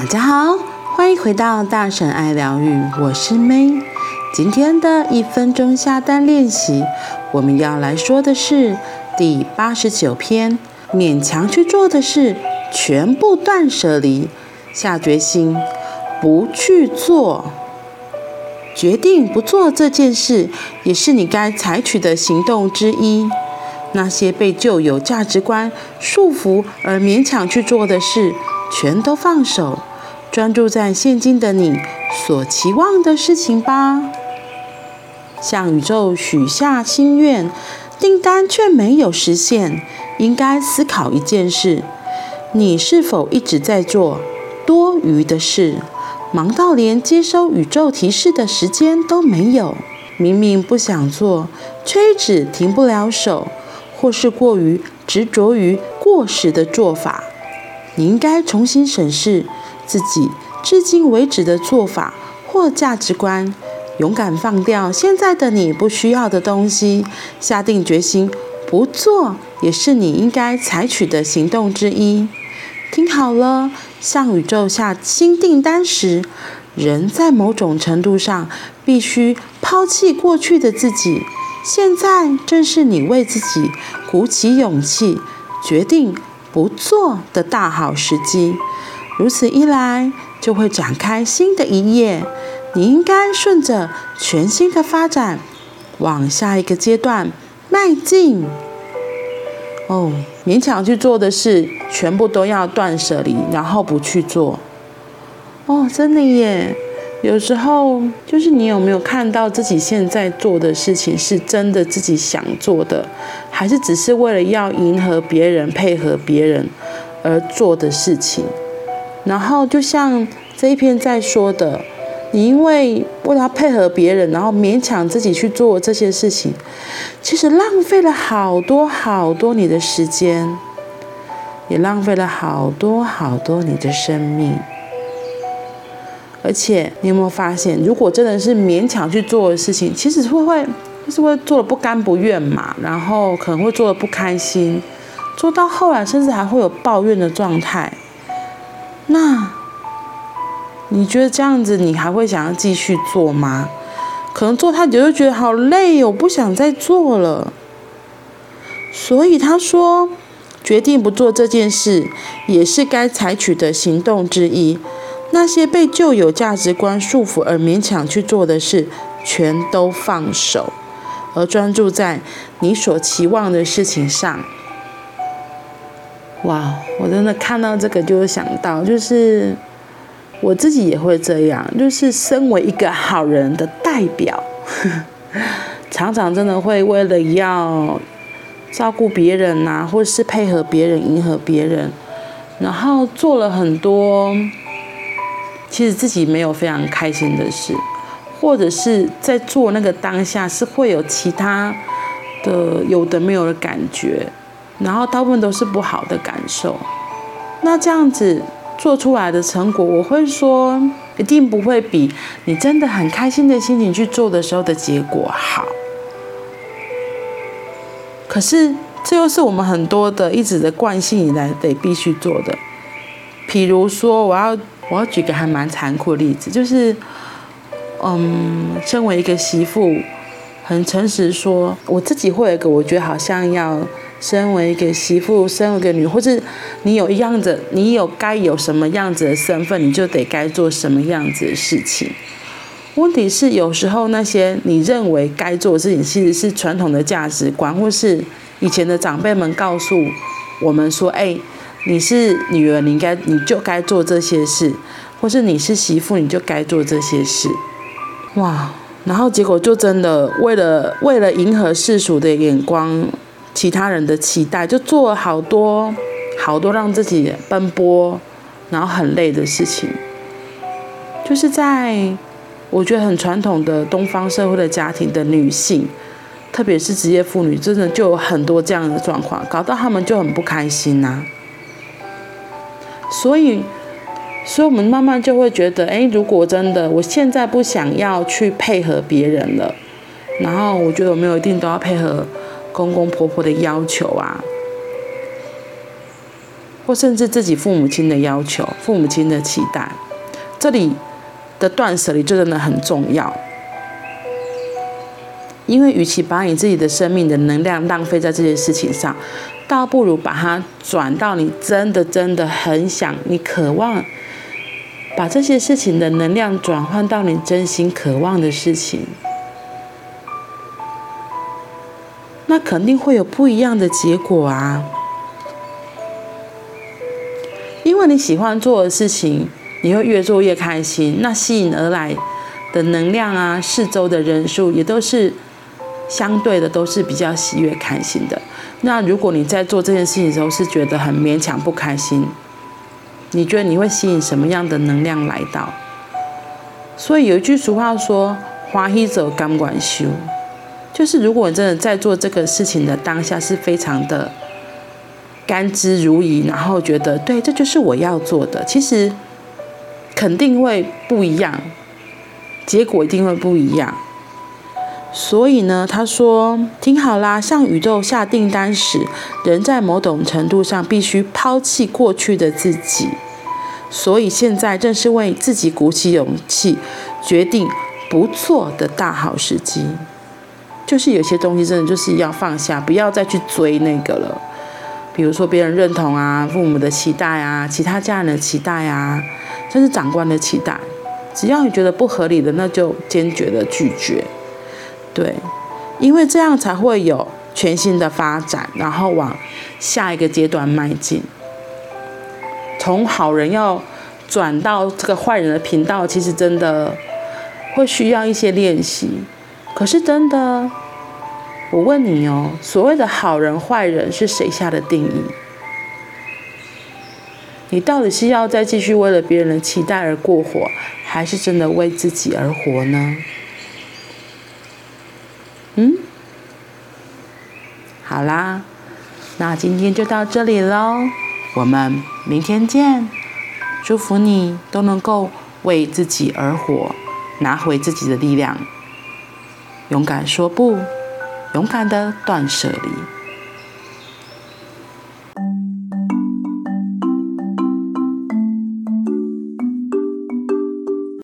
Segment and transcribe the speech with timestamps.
[0.00, 0.56] 大家好，
[0.94, 3.82] 欢迎回到大婶爱疗愈，我是 May。
[4.32, 6.84] 今天的一分钟下单练习，
[7.32, 8.78] 我们要来说的是
[9.16, 10.56] 第八十九篇：
[10.94, 12.36] 勉强去做的事，
[12.72, 14.28] 全部断舍离，
[14.72, 15.56] 下决心
[16.22, 17.46] 不去做。
[18.76, 20.48] 决定不做这件事，
[20.84, 23.28] 也是你该采取的行动之一。
[23.94, 28.32] 那些被旧有价值观束缚而勉强去做的事，
[28.70, 29.80] 全都放手，
[30.38, 31.80] 专注在现今的你
[32.24, 34.00] 所期望的事情吧。
[35.42, 37.50] 向宇宙许下心愿，
[37.98, 39.82] 订单却没有实现，
[40.20, 41.82] 应该思考一件事：
[42.52, 44.20] 你是否一直在做
[44.64, 45.78] 多余的事？
[46.30, 49.74] 忙到连接收宇宙提示的时间都没有，
[50.18, 51.48] 明明不想做，
[51.84, 53.48] 却一直停不了手，
[53.96, 57.24] 或是过于执着于过时的做法。
[57.96, 59.44] 你应该重新审视
[59.88, 60.30] 自己
[60.62, 62.14] 至今为止的做法
[62.46, 63.52] 或价值观，
[63.98, 67.04] 勇敢放掉现在的你不需要的东西，
[67.40, 68.30] 下定决心
[68.70, 72.28] 不做，也是你应该采取的行动之一。
[72.92, 76.22] 听好了，向宇宙下新订单时，
[76.74, 78.48] 人在某种程度上
[78.84, 81.22] 必须抛弃过去的自己。
[81.64, 83.70] 现在正是你为自己
[84.10, 85.18] 鼓起勇气、
[85.66, 86.14] 决定
[86.50, 88.54] 不做的大好时机。
[89.18, 92.22] 如此一来，就会展开新的一页。
[92.74, 95.40] 你应该顺着全新的发展，
[95.98, 97.32] 往下一个阶段
[97.68, 98.44] 迈进。
[99.88, 100.12] 哦，
[100.46, 104.60] 勉强去做的事，全部都要断舍离，然后不去做。
[105.66, 106.76] 哦，真的耶！
[107.22, 113.04] 有时候就是你有没有看到自己现在做的事情，是真的自己想做的，
[113.50, 116.68] 还是只是为了要迎合别人、配合别人
[117.24, 118.44] 而做的事情？
[119.24, 120.26] 然后就像
[120.56, 121.80] 这一篇在说的。
[122.30, 126.52] 你因为为了要配合别人，然后勉强自己去做这些事情，
[127.22, 130.46] 其实浪费了好多好多你的时间，
[131.68, 134.58] 也浪费了好多好多你的生命。
[136.42, 140.62] 而且你有没有发现，如果真的是勉强去做的事情，其实会会
[141.06, 144.82] 就是会做的不甘不愿嘛，然后可能会做的不开心，
[145.38, 147.90] 做到后来甚至还会有抱怨的状态。
[149.08, 149.50] 那。
[150.90, 153.68] 你觉得这样子，你还会想要继续做吗？
[154.32, 157.52] 可能做太久就觉得好累，我不想再做了。
[158.90, 160.08] 所以他说，
[160.64, 162.06] 决定不做这件事，
[162.46, 164.78] 也是该采取的行动之一。
[165.32, 168.88] 那些被旧有价值观束缚而勉强去做的事，
[169.22, 170.72] 全都放手，
[171.34, 172.22] 而专注在
[172.60, 174.42] 你所期望的事情上。
[176.44, 179.54] 哇，我真的看到这个，就会想到就是。
[180.40, 184.40] 我自己也会这样，就是身为一个好人的代表，
[185.90, 188.00] 常常真的会为了要
[188.70, 191.90] 照顾别人呐、啊，或是配合别人、迎合别人，
[192.60, 194.32] 然后做了很多
[195.68, 197.74] 其实自己没有非常开心的事，
[198.40, 201.74] 或者是在做那个当下是会有其他
[202.44, 204.28] 的有的没有的感觉，
[204.78, 206.76] 然后大部分都是不好的感受。
[207.62, 208.42] 那这样子。
[208.80, 210.80] 做出来的成果，我会说
[211.16, 212.08] 一定不会比
[212.44, 215.64] 你真的很开心的心情去做的时候的结果好。
[218.28, 218.72] 可是
[219.02, 222.56] 这又是我们很多的一直的惯性以来得必须做的。
[223.50, 224.56] 譬如说，我要
[224.90, 226.94] 我要举个还蛮残酷的例子，就是，
[228.00, 229.92] 嗯，身为一个媳妇，
[230.62, 233.80] 很诚实说，我自己会有一个，我觉得好像要。
[234.20, 236.42] 身为一个媳妇，身为一个女，或是
[236.82, 242.10] 你有一样子，你有该有什么样子的身份，你就得该做什么样子的事情。
[242.96, 248.24] 问题是，有时候那些你认为该做的事情，其实是传统的价值观，或是
[248.58, 249.94] 以前的长辈们告诉
[250.62, 251.38] 我们说：“哎，
[251.86, 254.72] 你是女儿，你应该你就该做这些事；
[255.20, 257.48] 或是你是媳妇，你就该做这些事。”
[258.34, 258.72] 哇！
[259.04, 263.06] 然后结果就真的为了为了迎合世俗的眼光。
[263.58, 265.92] 其他人的期待，就做了好多
[266.38, 268.20] 好多让自己奔波，
[268.70, 269.90] 然后很累的事情。
[271.28, 272.16] 就是在
[272.70, 275.88] 我觉得很传统的东方社会的家庭的女性，
[276.52, 281.20] 特别是职业妇女，真的就有很多这样的状况，搞到他们就很不开心呐。
[283.20, 283.60] 所以，
[284.46, 289.74] 所以我们慢慢就会觉得，哎，如果真的我现在不想要去配合别人了，
[290.42, 292.24] 然后我觉得我没有一定都要配合。
[292.78, 294.40] 公公婆婆的要求啊，
[296.86, 299.90] 或甚至自己父母亲的要求、父母亲的期待，
[300.60, 300.92] 这里
[301.58, 303.36] 的断舍离就真的很重要。
[305.66, 309.16] 因为与其把你自己的生命的能量浪费在这件事情上，
[309.66, 314.02] 倒不如把它转到你真的真的很想、你渴望
[315.16, 319.00] 把这些事情的能量转换到你真心渴望的事情，
[322.48, 324.82] 那肯定会有不一样的结果啊。
[327.84, 329.48] 因为你喜欢做的事情，
[329.82, 332.14] 你会越做越开心，那吸引而来
[332.72, 335.32] 的能量啊，四周的人数也都是。
[336.10, 338.40] 相对的都是比较喜悦开心的。
[338.80, 342.26] 那如果你在做这件事情的时候是觉得很勉强不开心，
[343.32, 345.68] 你觉得你会吸引什么样的能量来到？
[346.96, 348.34] 所以有一句俗话说
[348.72, 350.06] ：“欢喜走甘愿修”，
[350.98, 354.32] 就是如果你真的在做这个事情的当下是非常的
[355.46, 359.12] 甘之如饴，然后觉得对，这就是我要做的，其实
[360.16, 361.60] 肯定会不一样，
[362.66, 363.94] 结果一定会不一样。
[365.12, 368.98] 所以呢，他说：“听好啦，向宇宙下订单时，
[369.44, 373.08] 人在某种程度上必须抛弃过去的自己。
[373.88, 376.76] 所以现在正是为自己鼓起勇气，
[377.24, 377.68] 决定
[378.10, 379.84] 不做的大好时机。
[380.88, 384.40] 就是有些东西真的就是要放下，不要再去追那个了。
[385.14, 389.22] 比如说别人认同啊，父母的期待啊，其他家人的期待啊，
[389.70, 390.80] 甚至长官的期待，
[391.34, 394.24] 只要你觉得不合理的，那就坚决的拒绝。”
[395.12, 395.34] 对，
[395.98, 399.36] 因为这样才会有全新的发展，然后往
[399.78, 401.22] 下一个阶段迈进。
[402.80, 403.82] 从好人要
[404.26, 406.94] 转到这个坏人的频道，其实真的
[407.74, 409.10] 会需要一些练习。
[409.78, 410.68] 可是真的，
[411.70, 415.22] 我问你哦，所谓的好人坏人是谁下的定义？
[417.70, 420.68] 你到底是要再继续为了别人的期待而过活，
[421.04, 423.16] 还是真的为自己而活呢？
[425.76, 425.98] 嗯，
[428.02, 428.62] 好啦，
[429.36, 430.96] 那今天就到这里喽，
[431.54, 433.08] 我们明天见。
[433.84, 435.30] 祝福你都能够
[435.62, 436.92] 为自己而活，
[437.38, 438.58] 拿回自己的力量，
[439.88, 440.78] 勇敢说不，
[441.54, 443.17] 勇敢的断舍离。